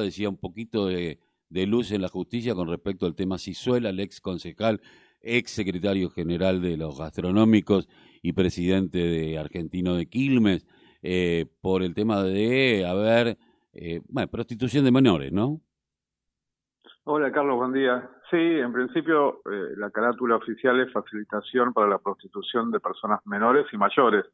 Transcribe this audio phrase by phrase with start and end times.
[0.00, 1.18] decía un poquito de,
[1.50, 4.80] luz en la justicia con respecto al tema Cisuela, el ex concejal,
[5.20, 7.88] ex secretario general de los gastronómicos
[8.22, 10.66] y presidente de Argentino de Quilmes,
[11.02, 13.38] eh, por el tema de haber,
[13.72, 15.60] eh, bueno, prostitución de menores, ¿no?
[17.04, 18.10] Hola Carlos, buen día.
[18.30, 23.66] Sí, en principio eh, la carátula oficial es facilitación para la prostitución de personas menores
[23.72, 24.24] y mayores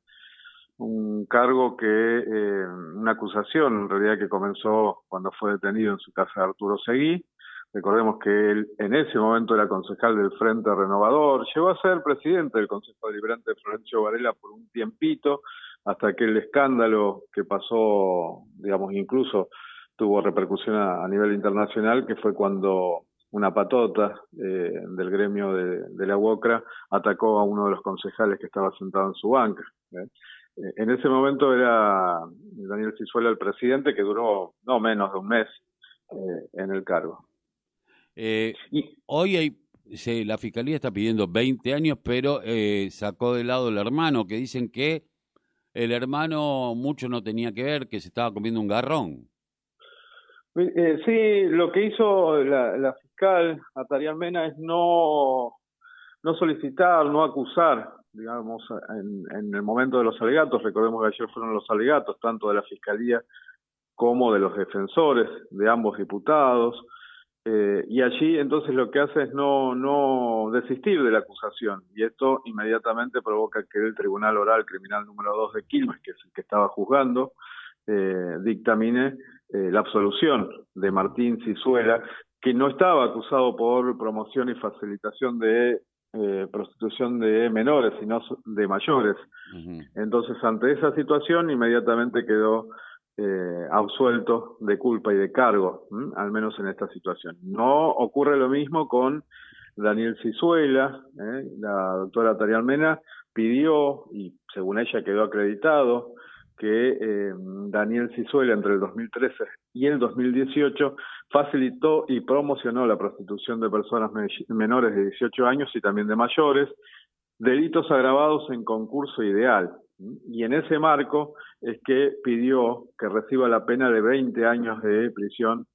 [0.80, 6.10] un cargo que, eh, una acusación en realidad que comenzó cuando fue detenido en su
[6.12, 7.22] casa Arturo Seguí.
[7.72, 12.58] Recordemos que él en ese momento era concejal del Frente Renovador, llegó a ser presidente
[12.58, 15.42] del Consejo Deliberante de Florencio Varela por un tiempito,
[15.84, 19.48] hasta que el escándalo que pasó, digamos, incluso
[19.97, 23.02] tuvo repercusión a, nivel internacional, que fue cuando
[23.33, 28.47] una patota eh, del gremio de, la UOCRA atacó a uno de los concejales que
[28.47, 29.62] estaba sentado en su banca.
[29.92, 30.08] ¿eh?
[30.56, 32.20] En ese momento era
[32.52, 35.46] Daniel Cisuela el presidente, que duró no menos de un mes
[36.10, 37.24] eh, en el cargo.
[38.16, 43.69] Eh, y hoy hay, la fiscalía está pidiendo 20 años, pero eh, sacó de lado
[43.69, 45.05] el hermano, que dicen que
[45.72, 49.28] el hermano mucho no tenía que ver, que se estaba comiendo un garrón.
[50.55, 55.55] sí, lo que hizo la, la fiscal Atarian Mena es no,
[56.22, 61.55] no solicitar, no acusar digamos, en, el momento de los alegatos, recordemos que ayer fueron
[61.55, 63.22] los alegatos, tanto de la Fiscalía
[63.94, 66.84] como de los defensores de ambos diputados,
[67.44, 72.05] eh, y allí entonces lo que hace es no, no desistir de la acusación, y
[72.05, 76.33] esto inmediatamente provoca que el Tribunal Oral Criminal número 2 de Quilmes, que es el
[76.33, 77.33] que estaba juzgando,
[77.86, 79.16] eh, dictamine
[79.53, 82.03] eh, la absolución de Martín Cizuela,
[82.41, 85.81] que no estaba acusado por promoción y facilitación de
[86.12, 89.16] eh, prostitución de menores, sino de mayores.
[89.94, 92.69] Entonces, ante esa situación, inmediatamente quedó
[93.16, 97.36] eh, absuelto de culpa y de cargo, al menos en esta situación.
[97.42, 99.25] No ocurre lo mismo con
[99.77, 101.44] Daniel Cizuela, ¿eh?
[101.58, 103.00] la doctora Tarial Mena
[103.33, 106.15] pidió, y según ella quedó acreditado,
[106.60, 107.32] que eh,
[107.71, 110.94] Daniel Cizuela entre el 2013 y el 2018
[111.31, 114.10] facilitó y promocionó la prostitución de personas
[114.48, 116.69] menores de 18 años y también de mayores,
[117.38, 119.71] delitos agravados en concurso ideal.
[120.28, 125.10] Y en ese marco es que pidió que reciba la pena de 20 años de
[125.12, 125.66] prisión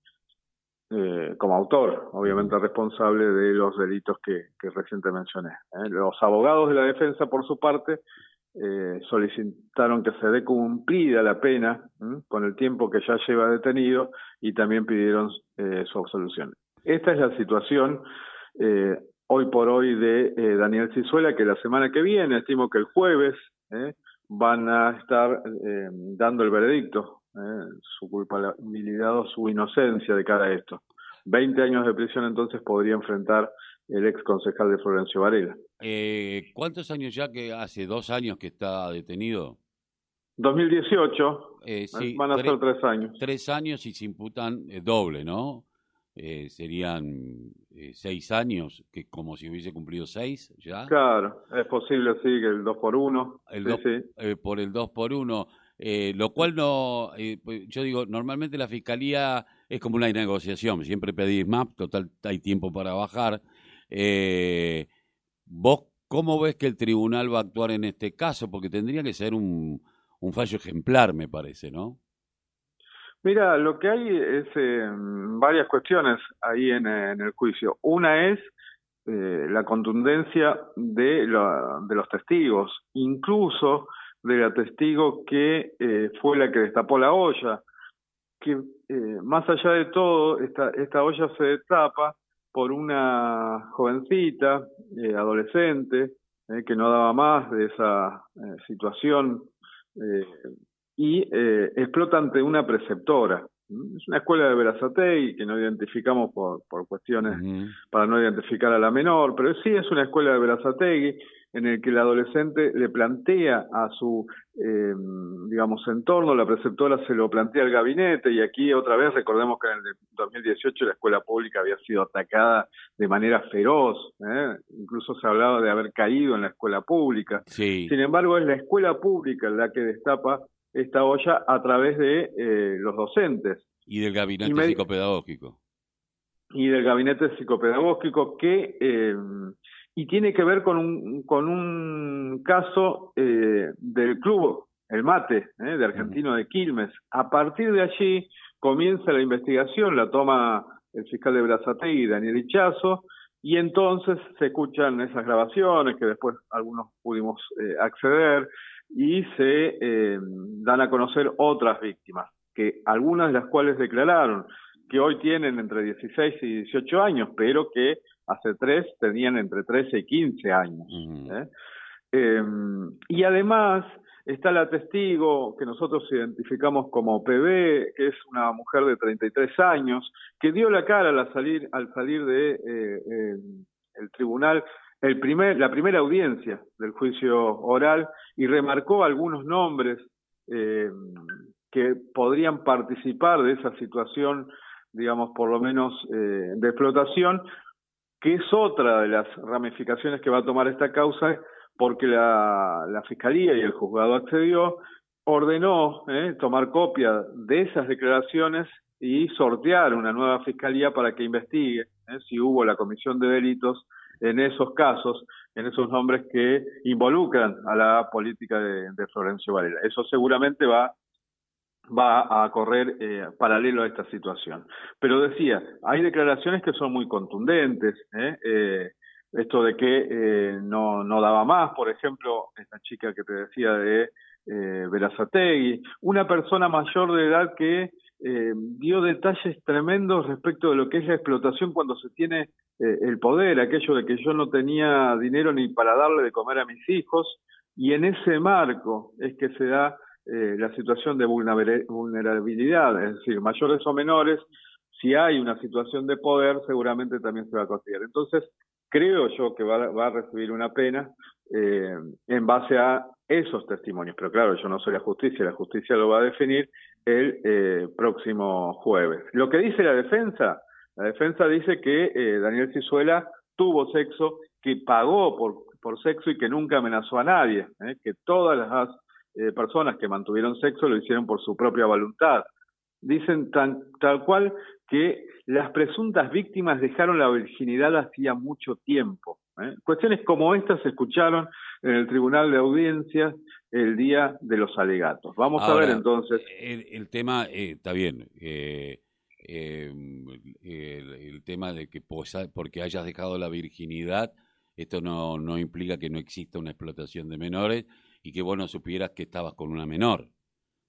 [0.91, 4.69] eh, como autor, obviamente responsable de los delitos que, que
[5.11, 5.49] mencioné.
[5.49, 5.89] ¿eh?
[5.89, 8.01] Los abogados de la defensa, por su parte,
[8.55, 11.81] eh, solicitaron que se dé cumplida la pena
[12.27, 16.53] con el tiempo que ya lleva detenido y también pidieron eh, su absolución.
[16.83, 18.01] Esta es la situación
[18.59, 22.77] eh, hoy por hoy de eh, Daniel Cizuela, que la semana que viene, estimo que
[22.77, 23.35] el jueves,
[24.29, 25.41] van a estar
[26.17, 27.21] dando el veredicto,
[27.99, 30.81] su culpabilidad o su inocencia de cara a esto.
[31.25, 33.51] Veinte años de prisión entonces podría enfrentar
[33.87, 35.55] el ex concejal de Florencio Varela.
[35.81, 39.57] Eh, ¿Cuántos años ya que hace dos años que está detenido?
[40.37, 41.87] 2018, eh,
[42.17, 43.17] van a ser tres años.
[43.19, 45.65] Tres años y se imputan eh, doble, ¿no?
[46.17, 47.51] Eh, serían
[47.93, 50.85] seis años, que como si hubiese cumplido seis ya.
[50.87, 53.41] Claro, es posible, sí, que el dos por uno.
[53.49, 53.65] El
[54.41, 55.47] por el dos por uno.
[55.77, 57.11] lo cual no,
[57.43, 62.39] pues, yo digo, normalmente la fiscalía es como una negociación, siempre pedís más, total hay
[62.39, 63.41] tiempo para bajar,
[63.97, 64.87] eh,
[65.45, 68.51] ¿Vos cómo ves que el tribunal va a actuar en este caso?
[68.51, 69.81] Porque tendría que ser un,
[70.33, 71.97] fallo ejemplar, me parece, ¿no?
[73.23, 77.77] Mira, lo que hay es eh, varias cuestiones ahí en, el juicio.
[77.81, 78.39] Una es
[79.07, 83.87] eh, la contundencia de, de los testigos, incluso
[84.23, 87.61] de la testigo que eh, fue la que destapó la olla,
[88.41, 88.61] que
[89.23, 92.15] más allá de todo, esta, esta olla se destapa
[92.55, 94.65] por una jovencita,
[94.97, 96.11] eh, adolescente,
[96.47, 99.43] eh, que no daba más de esa eh, situación
[100.97, 101.21] y
[101.75, 103.45] explota ante una preceptora.
[103.69, 108.79] Es una escuela de Verazatei que no identificamos por, por cuestiones para no identificar a
[108.79, 111.17] la menor, pero sí es una escuela de Verazategui
[111.55, 114.93] en el que el adolescente le plantea a su, eh,
[115.49, 119.69] digamos, entorno, la preceptora se lo plantea al gabinete y aquí otra vez recordemos que
[119.69, 122.67] en el 2018 la escuela pública había sido atacada
[122.97, 124.57] de manera feroz, ¿eh?
[124.77, 127.41] incluso se hablaba de haber caído en la escuela pública.
[127.45, 130.41] Sin embargo, es la escuela pública la que destapa
[130.73, 133.65] esta olla a través de eh, los docentes.
[133.85, 135.57] Y del gabinete psicopedagógico.
[136.49, 139.15] Y del gabinete psicopedagógico que eh,
[139.95, 145.63] y tiene que ver con un, con un caso eh, del club, el Mate, eh,
[145.63, 146.91] de Argentino de Quilmes.
[147.11, 148.27] A partir de allí
[148.59, 153.05] comienza la investigación, la toma el fiscal de Brazategui, Daniel Ichazo,
[153.41, 158.49] y entonces se escuchan esas grabaciones que después algunos pudimos eh, acceder
[158.89, 164.45] y se eh, dan a conocer otras víctimas, que algunas de las cuales declararon
[164.89, 169.99] que hoy tienen entre 16 y 18 años, pero que hace tres tenían entre 13
[169.99, 170.87] y 15 años.
[170.89, 171.47] ¿eh?
[172.11, 173.85] Em, y además
[174.25, 180.11] está la testigo que nosotros identificamos como PB, que es una mujer de 33 años,
[180.39, 183.37] que dio la cara al salir, al salir de eh,
[183.95, 184.63] el tribunal
[185.01, 189.99] el primer, la primera audiencia del juicio oral y remarcó algunos nombres
[190.47, 190.89] eh,
[191.71, 194.47] que podrían participar de esa situación,
[194.93, 197.41] digamos, por lo menos eh, de explotación,
[198.25, 201.39] que es otra de las ramificaciones que va a tomar esta causa,
[201.77, 204.77] porque la, Fiscalía y el juzgado accedió,
[205.25, 208.67] ordenó eh, tomar copia de esas declaraciones
[208.99, 213.85] y sortear una nueva Fiscalía para que investigue eh, si hubo la comisión de delitos
[214.19, 215.23] en esos casos,
[215.53, 219.81] en esos nombres que involucran a la política de, Florencio Varela.
[219.83, 220.91] Eso seguramente va
[221.89, 224.65] va a correr eh, paralelo a esta situación.
[224.99, 228.37] Pero decía, hay declaraciones que son muy contundentes, ¿eh?
[228.43, 228.91] eh
[229.33, 233.73] esto de que eh, no, no daba más, por ejemplo, esta chica que te decía
[233.73, 234.09] de
[234.47, 237.91] eh, Verazategui, una persona mayor de edad que
[238.23, 242.49] eh, dio detalles tremendos respecto de lo que es la explotación cuando se tiene
[242.79, 246.59] eh, el poder, aquello de que yo no tenía dinero ni para darle de comer
[246.59, 247.41] a mis hijos,
[247.75, 253.41] y en ese marco es que se da eh, la situación de vulnerabilidad, es decir,
[253.41, 254.39] mayores o menores,
[255.01, 258.03] si hay una situación de poder, seguramente también se va a considerar.
[258.03, 258.43] Entonces,
[258.89, 261.09] creo yo que va, va a recibir una pena
[261.53, 261.95] eh,
[262.27, 264.15] en base a esos testimonios.
[264.17, 266.69] Pero claro, yo no soy la justicia, la justicia lo va a definir
[267.05, 269.23] el eh, próximo jueves.
[269.33, 270.61] Lo que dice la defensa,
[270.95, 276.37] la defensa dice que eh, Daniel Cizuela tuvo sexo, que pagó por, por sexo y
[276.37, 277.95] que nunca amenazó a nadie, ¿eh?
[278.03, 278.71] que todas las
[279.35, 282.43] eh, personas que mantuvieron sexo lo hicieron por su propia voluntad.
[283.01, 284.53] Dicen tan, tal cual
[284.87, 289.39] que las presuntas víctimas dejaron la virginidad hacía mucho tiempo.
[289.61, 289.75] ¿eh?
[289.83, 291.47] Cuestiones como estas se escucharon
[291.81, 293.35] en el Tribunal de Audiencias
[293.71, 295.35] el día de los alegatos.
[295.35, 296.41] Vamos a ver entonces.
[296.59, 298.27] El, tema eh, está bien.
[298.39, 299.01] Eh,
[299.47, 300.25] em,
[300.63, 304.31] el, tema de que porque hayas dejado la virginidad,
[304.77, 307.85] esto no, no implica que no exista una explotación de menores
[308.25, 310.31] y que vos no supieras que estabas con una menor.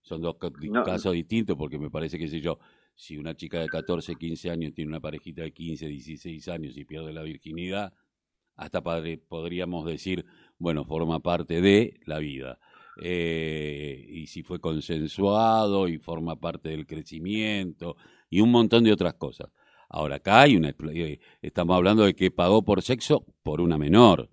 [0.00, 0.36] Son dos
[0.84, 2.58] casos distintos porque me parece que sé yo,
[2.94, 6.86] si una chica de 14, 15 años tiene una parejita de 15, 16 años y
[6.86, 7.92] pierde la virginidad,
[8.54, 10.24] hasta padre, podríamos decir,
[10.58, 12.58] bueno, forma parte de la vida.
[13.02, 17.96] Eh, y si fue consensuado y forma parte del crecimiento
[18.30, 19.50] y un montón de otras cosas.
[19.90, 20.70] Ahora, acá hay una.
[20.70, 24.30] Eh, estamos hablando de que pagó por sexo por una menor.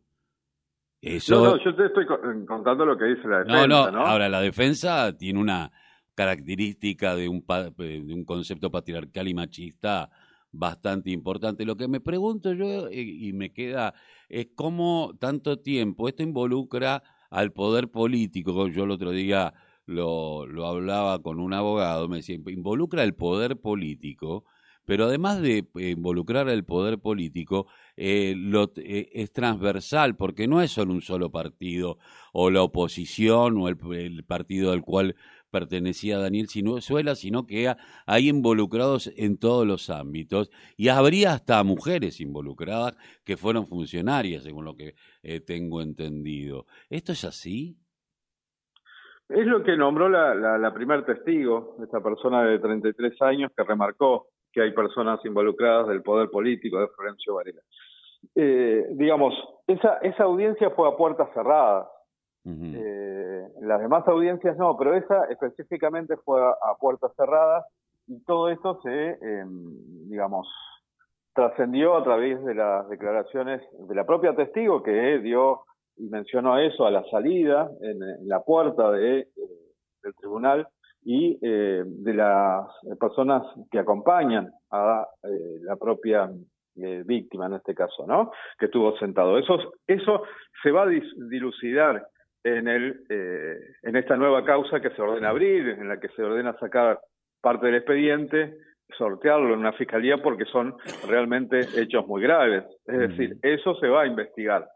[1.03, 1.35] Eso...
[1.35, 2.05] No, no, yo te estoy
[2.47, 3.67] contando lo que dice la defensa.
[3.67, 5.69] No, no, ahora la defensa tiene una
[6.15, 7.44] característica de un,
[7.77, 10.09] de un concepto patriarcal y machista
[10.53, 11.65] bastante importante.
[11.65, 13.94] Lo que me pregunto yo eh, y me queda
[14.29, 18.69] es cómo tanto tiempo esto involucra al poder político.
[18.69, 19.53] Yo el otro día
[19.85, 24.45] lo, lo hablaba con un abogado, me decía, involucra el poder político,
[24.85, 30.72] pero además de eh, involucrar al poder político, eh, lo, es transversal, porque no es
[30.72, 31.98] solo un solo partido,
[32.34, 35.15] o la oposición, o el, partido del cual
[35.51, 37.72] pertenecía Daniel Sinuela, sino que
[38.08, 44.65] hay involucrados en todos los ámbitos y habría hasta mujeres involucradas que fueron funcionarias, según
[44.65, 46.65] lo que eh, tengo entendido.
[46.89, 47.77] ¿Esto es así?
[49.29, 54.27] Es lo que nombró la, la, primer testigo, esta persona de 33 años que remarcó
[54.53, 57.62] que hay personas involucradas del poder político de Florencio Varela.
[58.36, 59.33] Eh, digamos,
[59.67, 61.88] esa, esa audiencia fue a puertas cerradas.
[62.45, 67.65] Eh, las demás audiencias no, pero esa específicamente fue a, puertas cerradas
[68.05, 70.45] y todo esto se, em, digamos,
[71.33, 75.62] trascendió a través de las declaraciones de la propia testigo que dio
[75.95, 79.29] y mencionó eso a la salida, en, la puerta de, eh,
[80.03, 80.67] del tribunal,
[81.05, 82.67] y eh, de las
[83.00, 85.07] personas que acompañan a
[85.62, 86.29] la propia
[86.75, 88.31] víctima en este caso, ¿no?
[88.57, 89.38] Que estuvo sentado.
[89.38, 90.24] Eso, eso
[90.62, 92.07] se va a dilucidar
[92.43, 96.24] en, el, eh, en esta nueva causa que se ordena abrir, en la que se
[96.24, 97.00] ordena sacar
[97.41, 98.57] parte del expediente,
[98.98, 100.75] sortearlo en una fiscalía porque son
[101.07, 102.63] realmente hechos muy graves.
[102.86, 104.67] Es decir, eso se va a investigar.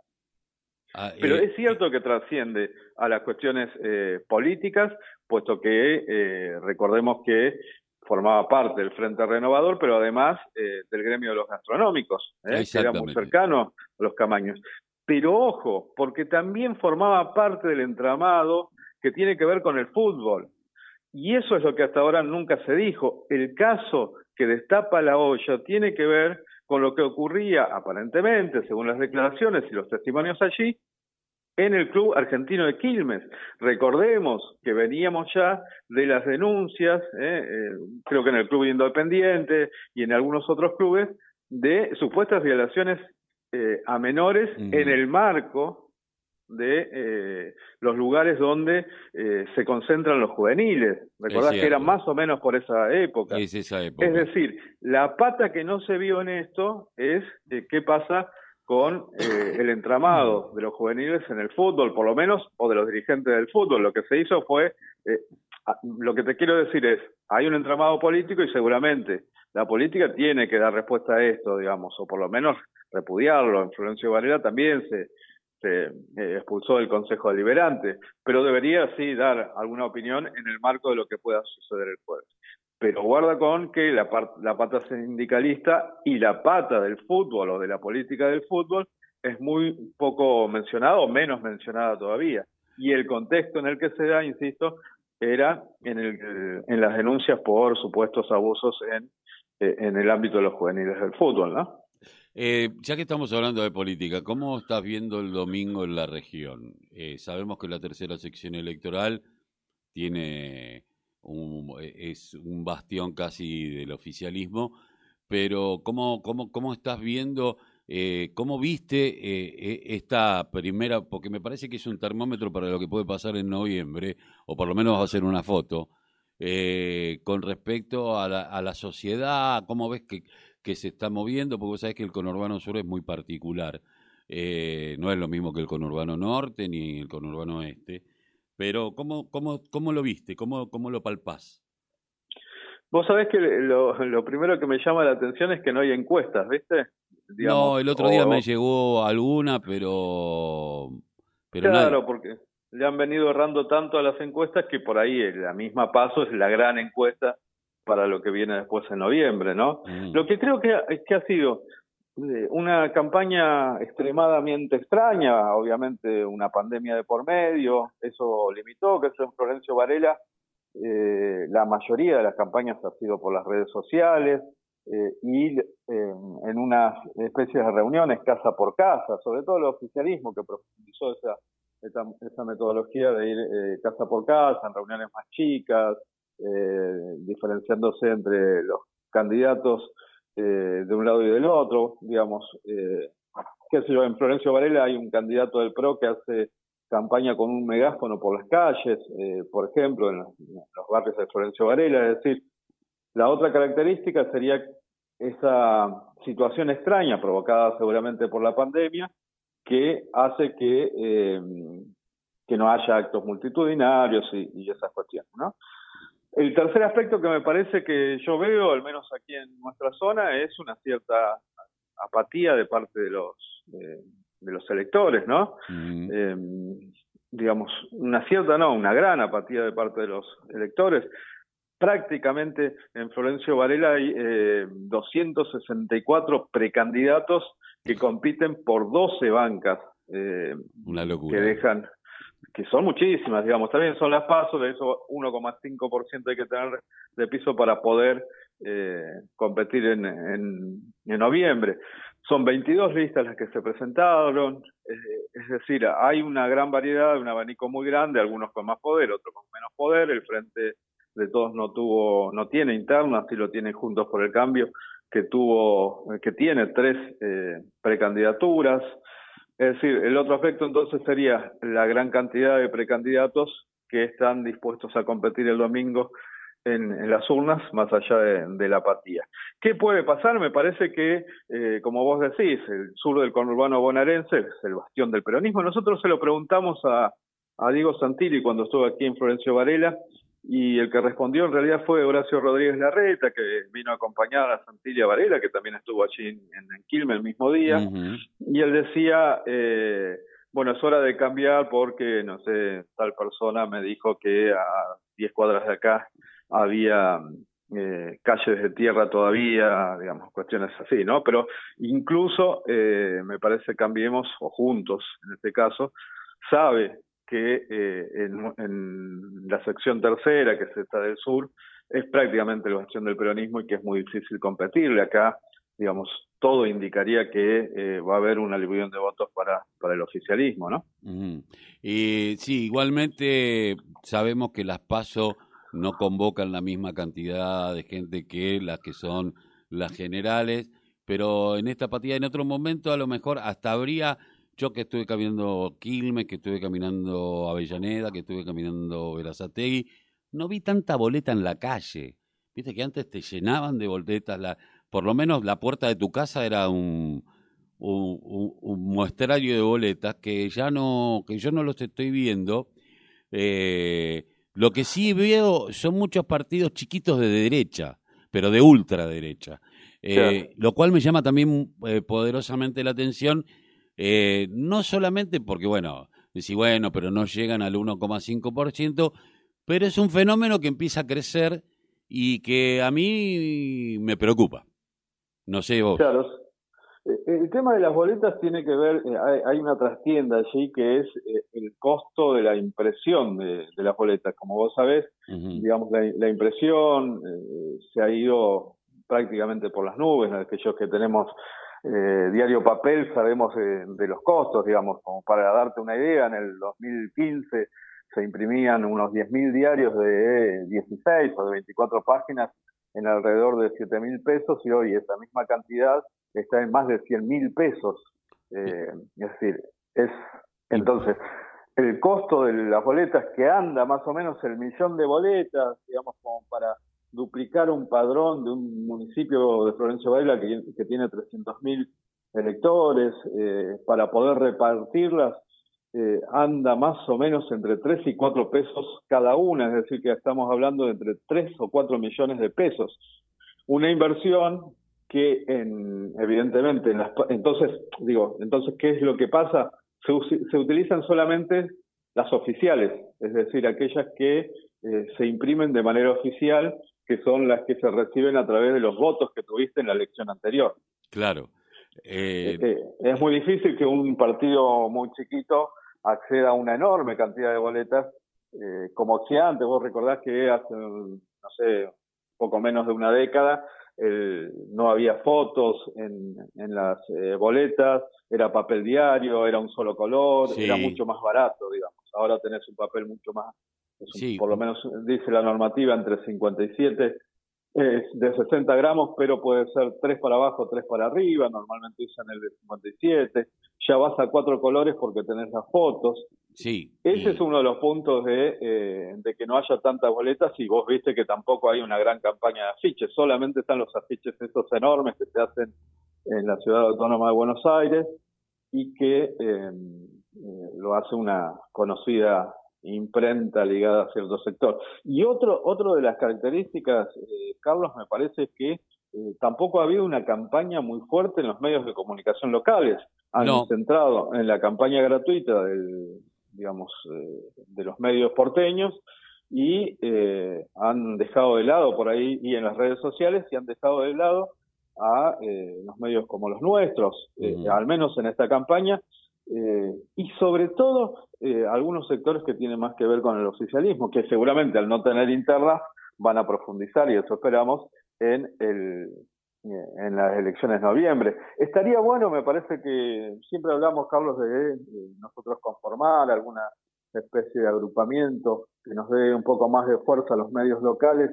[0.93, 4.93] Ah, Pero eh, es cierto que trasciende a las cuestiones eh, políticas,
[5.27, 7.59] puesto que recordemos que
[8.07, 12.63] formaba parte del Frente Renovador, pero además eh, del gremio de los gastronómicos, ¿eh?
[12.71, 14.59] que era muy cercano a los camaños.
[15.05, 18.69] Pero ojo, porque también formaba parte del entramado
[19.01, 20.47] que tiene que ver con el fútbol.
[21.13, 23.25] Y eso es lo que hasta ahora nunca se dijo.
[23.29, 28.87] El caso que destapa la olla tiene que ver con lo que ocurría aparentemente, según
[28.87, 30.77] las declaraciones y los testimonios allí,
[31.57, 33.23] en el Club Argentino de Quilmes.
[33.59, 37.71] Recordemos que veníamos ya de las denuncias, eh, eh,
[38.05, 41.09] creo que en el Club Independiente y en algunos otros clubes,
[41.49, 42.99] de supuestas violaciones
[43.51, 45.89] eh, a menores en el marco
[46.49, 50.97] de los lugares donde se concentran los juveniles.
[51.19, 53.37] Recordás que era más o menos por esa época.
[53.37, 54.05] Es esa época.
[54.05, 57.21] Es decir, la pata que no se vio en esto es
[57.69, 58.29] qué pasa
[58.67, 62.75] con eh, el entramado de los juveniles en el fútbol, por lo menos, o de
[62.75, 63.81] los dirigentes del fútbol.
[63.81, 64.73] Lo que se hizo fue,
[65.05, 65.21] eh,
[65.97, 69.21] lo que te quiero decir es, hay un entramado político y seguramente
[69.53, 72.57] la política tiene que dar respuesta a esto, digamos, o por lo menos
[72.91, 73.63] repudiarlo.
[73.63, 75.11] En Florencio Varela también se,
[75.61, 75.85] se
[76.17, 80.97] eh, expulsó del Consejo Deliberante, pero debería sí dar alguna opinión en el marco de
[80.97, 82.27] lo que pueda suceder el jueves
[82.79, 84.07] pero guarda con que la,
[84.41, 88.87] la pata sindicalista y la pata del fútbol o de la política del fútbol
[89.23, 92.45] es muy poco mencionada o menos mencionada todavía.
[92.77, 94.75] Y el contexto en el que se da, insisto,
[95.19, 99.09] era en, el, en las denuncias por supuestos abusos en,
[99.59, 101.87] eh, en el ámbito de los juveniles del fútbol, ¿no?
[102.39, 106.75] Eh, ya que estamos hablando de política, ¿cómo estás viendo el domingo en la región?
[106.91, 109.23] Eh, sabemos que la tercera sección electoral
[109.91, 110.83] tiene
[111.79, 114.73] e, es un bastión casi del oficialismo,
[115.27, 117.57] pero ¿cómo, cómo, cómo estás viendo,
[117.87, 122.69] eh, cómo viste eh, e, esta primera, porque me parece que es un termómetro para
[122.69, 125.89] lo que puede pasar en noviembre, o por lo menos va a ser una foto,
[126.39, 130.23] eh, con respecto a la, a la sociedad, cómo ves que,
[130.61, 133.81] que se está moviendo, porque vos sabés que el conurbano sur es muy particular.
[134.29, 138.03] no es lo mismo que el conurbano norte ni el conurbano este.
[138.57, 140.35] Pero ¿cómo, cómo, cómo lo viste?
[140.35, 141.63] ¿Cómo, ¿Cómo lo palpás?
[142.89, 145.91] Vos sabés que lo, lo primero que me llama la atención es que no hay
[145.91, 146.87] encuestas, ¿viste?
[147.29, 150.89] no, el otro día me llegó alguna, pero...
[151.51, 152.37] pero claro, porque
[152.71, 156.31] le han venido errando tanto a las encuestas que por ahí la misma paso es
[156.31, 157.37] la gran encuesta
[157.83, 159.83] para lo que viene después en noviembre, ¿no?
[159.85, 160.13] Mm.
[160.13, 160.73] Lo que creo que,
[161.05, 161.63] que ha sido
[162.17, 169.33] una campaña extremadamente extraña, obviamente una pandemia de por medio, eso limitó, que eso en
[169.33, 170.17] Florencio Varela,
[170.73, 174.41] eh, la mayoría de las campañas ha sido por las redes sociales
[174.87, 175.57] eh, y
[175.87, 181.35] en unas especies de reuniones casa por casa, sobre todo el oficialismo que profundizó esa,
[182.21, 183.37] esa, metodología de ir
[183.81, 185.97] casa por casa, en reuniones más chicas,
[187.19, 188.81] diferenciándose entre los
[189.11, 189.91] candidatos
[190.37, 193.11] eh, de un lado y del otro, digamos, eh,
[193.71, 196.51] qué sé yo, en Florencio Varela hay un candidato del PRO que hace
[196.89, 200.27] campaña con un megáfono por las calles, eh, por ejemplo, en los,
[200.89, 202.43] barrios de Florencio Varela, es decir,
[203.15, 204.63] la otra característica sería
[205.19, 209.09] esa situación extraña provocada seguramente por la pandemia
[209.65, 211.41] que hace que, eh,
[212.47, 215.55] que no haya actos multitudinarios y, y esas cuestiones, ¿no?
[216.37, 220.37] El tercer aspecto que me parece que yo veo, al menos aquí en nuestra zona,
[220.39, 221.39] es una cierta
[221.97, 224.03] apatía de parte de los de,
[224.41, 225.57] los electores, ¿no?
[225.67, 226.77] Em,
[227.31, 231.09] digamos, una cierta, no, una gran apatía de parte de los electores.
[231.79, 237.43] Prácticamente en Florencio Varela hay eh, 264 precandidatos
[237.83, 239.79] que compiten por 12 bancas.
[240.13, 241.35] Eh, una locura.
[241.35, 241.87] Que dejan,
[242.53, 246.79] que son muchísimas, digamos, también son las pasos, de eso 1,5% hay que tener
[247.15, 248.23] de piso para poder
[248.65, 251.77] eh, competir en, en, en, noviembre.
[252.27, 254.95] Son 22 listas las que se presentaron, eh,
[255.33, 259.33] es decir, hay una gran variedad, un abanico muy grande, algunos con más poder, otros
[259.33, 260.73] con menos poder, el Frente
[261.15, 264.69] de Todos no tuvo, no tiene internas, sí lo tiene Juntos por el Cambio,
[265.09, 268.83] que tuvo, que tiene tres eh, precandidaturas,
[269.57, 274.95] es decir, el otro aspecto entonces sería la gran cantidad de precandidatos que están dispuestos
[274.95, 276.11] a competir el domingo
[276.63, 279.23] en, las urnas, más allá de, la apatía.
[279.61, 280.39] ¿Qué puede pasar?
[280.39, 285.09] Me parece que, eh, como vos decís, el sur del conurbano bonaerense es el bastión
[285.11, 285.63] del peronismo.
[285.63, 287.13] Nosotros se lo preguntamos a,
[287.57, 289.97] a Diego Santilli cuando estuvo aquí en Florencio Varela,
[290.43, 294.63] y el que respondió en realidad fue Horacio Rodríguez Larreta, que vino a acompañar a
[294.63, 297.79] Santilia Varela, que también estuvo allí en, en Quilme el mismo día,
[298.39, 300.17] y él decía, eh,
[300.51, 304.63] bueno, es hora de cambiar porque, no sé, tal persona me dijo que a
[305.17, 306.07] 10 cuadras de acá
[306.49, 307.19] había
[307.75, 311.21] eh, calles de tierra todavía, digamos, cuestiones así, ¿no?
[311.23, 315.91] Pero incluso, eh, me parece, Cambiemos, o Juntos, en este caso,
[316.49, 321.49] sabe que eh, en, en, la sección tercera, que es esta del sur,
[321.89, 325.01] es prácticamente la gestión del peronismo y que es muy difícil competirle.
[325.01, 325.37] Acá,
[325.77, 330.01] digamos, todo indicaría que eh, va a haber una aluvión de votos para, para el
[330.01, 330.85] oficialismo, ¿no?
[331.81, 335.37] Y sí, igualmente sabemos que las PASO
[335.73, 339.35] no convocan la misma cantidad de gente que las que son
[339.69, 340.69] las generales,
[341.05, 344.17] pero en esta partida, en otro momento, a lo mejor hasta habría,
[344.57, 349.87] yo que estuve caminando Quilmes, que estuve caminando Avellaneda, que estuve caminando Verazategui,
[350.31, 352.15] no vi tanta boleta en la calle.
[352.55, 354.57] Viste que antes te llenaban de boletas, la,
[354.89, 357.23] por lo menos la puerta de tu casa era un,
[357.77, 362.69] un, un, muestrario de boletas que ya no, que yo no los estoy viendo.
[363.31, 367.99] Eh, lo que sí veo son muchos partidos chiquitos de derecha,
[368.31, 369.61] pero de ultraderecha,
[370.01, 373.45] eh, lo cual me llama también eh, poderosamente la atención,
[373.97, 379.11] eh, no solamente porque, bueno, decir, bueno, pero no llegan al 1,5%,
[379.65, 381.63] pero es un fenómeno que empieza a crecer
[382.07, 384.65] y que a mí me preocupa.
[385.45, 385.97] No sé vos.
[385.97, 386.25] Claro,
[387.07, 390.99] eh, el tema de las boletas tiene que ver, eh, hay, una trastienda allí que
[390.99, 394.35] es eh, el costo de la impresión de, las boletas.
[394.35, 397.21] Como vos sabés, digamos, la, impresión
[397.93, 398.75] se ha ido
[399.07, 401.31] prácticamente por las nubes, aquellos que tenemos
[401.83, 407.67] diario papel sabemos de los costos, digamos, como para darte una idea, en el 2015
[408.13, 412.51] se imprimían unos 10.000 diarios de 16 o de 24 páginas
[412.93, 416.03] en alrededor de 7.000 pesos y hoy esa misma cantidad
[416.33, 418.03] está en más de 100 mil pesos.
[418.51, 419.61] Eh, es decir,
[419.95, 420.09] es
[420.69, 421.17] entonces
[421.75, 426.15] el costo de las boletas que anda más o menos el millón de boletas, digamos,
[426.21, 426.75] como para
[427.11, 431.89] duplicar un padrón de un municipio de Florencio Varela que, que tiene 300 mil
[432.33, 435.35] electores, eh, para poder repartirlas,
[435.93, 440.11] eh, anda más o menos entre 3 y 4 pesos cada una, es decir, que
[440.11, 442.99] estamos hablando de entre 3 o 4 millones de pesos.
[443.65, 444.73] Una inversión
[445.09, 449.71] que en, evidentemente, en las, entonces, digo, entonces, ¿qué es lo que pasa?
[450.05, 450.13] Se,
[450.51, 451.67] se utilizan solamente
[452.13, 454.51] las oficiales, es decir, aquellas que
[454.83, 456.75] eh, se imprimen de manera oficial,
[457.07, 459.93] que son las que se reciben a través de los votos que tuviste en la
[459.93, 460.75] elección anterior.
[461.09, 461.49] Claro.
[462.03, 462.57] Eh...
[462.61, 465.69] Eh, es muy difícil que un partido muy chiquito
[466.03, 468.07] acceda a una enorme cantidad de boletas,
[468.53, 471.89] eh, como si antes, vos recordás que hace, no sé,
[472.37, 473.65] poco menos de una década,
[474.69, 480.49] no había fotos en, en las eh, boletas, era papel diario, era un solo color,
[480.55, 481.97] era mucho más barato, digamos.
[482.13, 483.55] Ahora tenés un papel mucho más,
[484.37, 487.15] por lo menos dice la normativa, entre 57
[487.73, 492.41] de 60 gramos, pero puede ser 3 para abajo, 3 para arriba, normalmente usan el
[492.41, 493.47] de 57,
[493.87, 496.25] ya vas a cuatro colores porque tenés las fotos.
[496.55, 496.91] Sí.
[497.03, 500.67] Ese es uno de los puntos de, eh, de que no haya tantas boletas y
[500.67, 504.65] vos viste que tampoco hay una gran campaña de afiches, solamente están los afiches estos
[504.71, 505.71] enormes que se hacen
[506.25, 508.07] en la ciudad autónoma de Buenos Aires
[508.71, 512.51] y que eh, eh, lo hace una conocida
[512.83, 514.79] imprenta ligada a cierto sector.
[515.03, 520.05] Y otro, otro de las características, eh, Carlos, me parece que eh, tampoco ha habido
[520.05, 522.97] una campaña muy fuerte en los medios de comunicación locales.
[523.31, 526.19] Han centrado en la campaña gratuita del,
[526.53, 528.93] digamos, eh, de los medios porteños
[529.49, 529.97] y
[530.75, 534.13] han dejado de lado por ahí y en las redes sociales y han dejado de
[534.13, 534.49] lado
[534.99, 535.37] a
[535.85, 537.29] los medios como los nuestros,
[537.71, 538.99] al menos en esta campaña,
[539.49, 544.09] eh, y sobre todo eh, algunos sectores que tienen más que ver con el oficialismo,
[544.09, 545.81] que seguramente al no tener interna
[546.17, 549.09] van a profundizar, y eso esperamos, en, el,
[549.63, 551.37] eh, en las elecciones de noviembre.
[551.57, 554.77] Estaría bueno, me parece que siempre hablamos, Carlos, de,
[555.19, 556.63] nosotros conformar alguna
[557.13, 561.31] especie de agrupamiento que nos dé un poco más de fuerza a los medios locales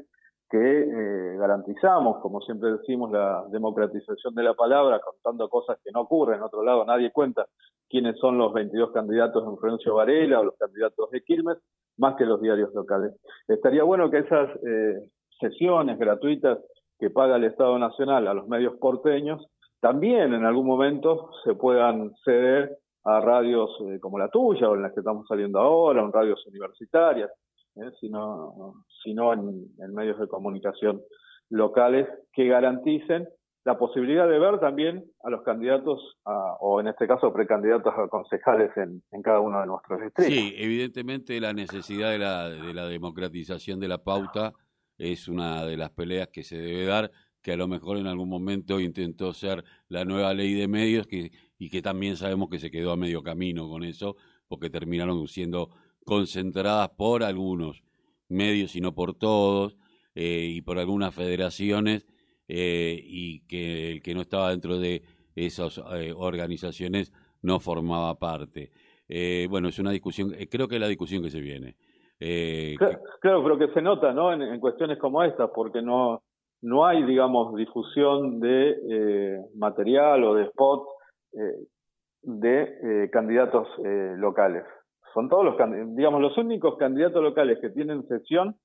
[0.51, 6.03] que eh, garantizamos, como siempre decimos, la democratización de la palabra, contando cosas que no
[6.03, 6.37] ocurren.
[6.37, 7.47] En otro lado, nadie cuenta
[7.95, 11.59] quiénes son los 22 candidatos en Florencio Varela o los candidatos de Quilmes,
[11.97, 13.13] más que los diarios locales.
[13.47, 14.99] Estaría bueno que esas eh,
[15.39, 16.59] sesiones gratuitas
[16.99, 19.47] que paga el Estado Nacional a los medios porteños
[19.85, 24.81] también en algún momento se puedan ceder a radios eh, como la tuya o en
[24.81, 27.31] las que estamos saliendo ahora, en radios universitarias,
[27.77, 27.91] ¿eh?
[28.01, 31.03] sino, sino en, medios de comunicación
[31.51, 33.29] locales que garanticen
[33.65, 38.71] la posibilidad de ver también a los candidatos, o en este caso precandidatos a concejales
[38.77, 40.33] en, en, cada uno de nuestros distritos.
[40.33, 44.53] Sí, evidentemente la necesidad de la, de la democratización de la pauta
[44.99, 48.29] es una de las peleas que se debe dar, que a lo mejor en algún
[48.29, 52.71] momento intentó ser la nueva ley de medios que, y que también sabemos que se
[52.71, 55.71] quedó a medio camino con eso, porque terminaron siendo
[56.05, 57.83] concentradas por algunos
[58.29, 59.79] medios y no por todos,
[60.15, 62.07] eh, y por algunas federaciones,
[62.49, 65.03] eh, y que el que no estaba dentro de
[65.35, 68.71] esas eh, organizaciones no formaba parte.
[69.49, 71.77] bueno, es una discusión, creo que es la discusión que se viene.
[73.21, 74.33] Claro, pero que se nota, ¿no?
[74.33, 76.23] En, cuestiones como esta, porque no
[76.63, 80.87] no hay, digamos, difusión de material o de spot
[82.23, 83.69] de candidatos
[84.17, 84.65] locales
[85.15, 85.57] son todos los
[85.97, 88.57] digamos los únicos candidatos locales que tienen sesión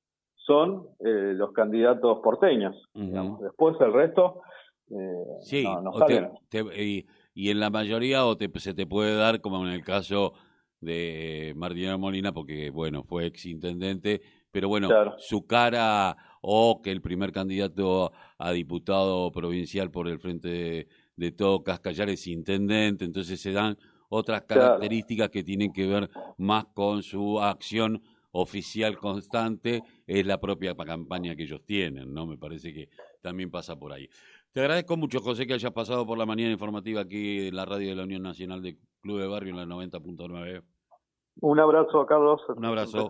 [0.45, 4.41] son eh, los candidatos porteños después el resto
[4.89, 5.93] eh, sí, no,
[6.75, 10.33] y, en la mayoría o se te puede dar como en el caso
[10.81, 14.21] de Martín Molina porque bueno fue ex intendente
[14.51, 20.47] pero bueno su cara o que el primer candidato a diputado provincial por el frente
[20.47, 23.77] de, de todo Cascallar es intendente entonces se dan
[24.09, 28.01] otras características que tienen que ver más con su acción
[28.41, 32.25] oficial constante, es la propia campaña que ellos tienen, ¿no?
[32.25, 32.89] Me parece que
[33.21, 34.09] también pasa por ahí.
[34.51, 37.89] Te agradezco mucho, José, que hayas pasado por la mañana informativa aquí en la radio
[37.89, 40.63] de la Unión Nacional de Club de Barrio en la 90.9.
[41.41, 42.41] Un abrazo, Carlos.
[42.55, 43.07] Un abrazo.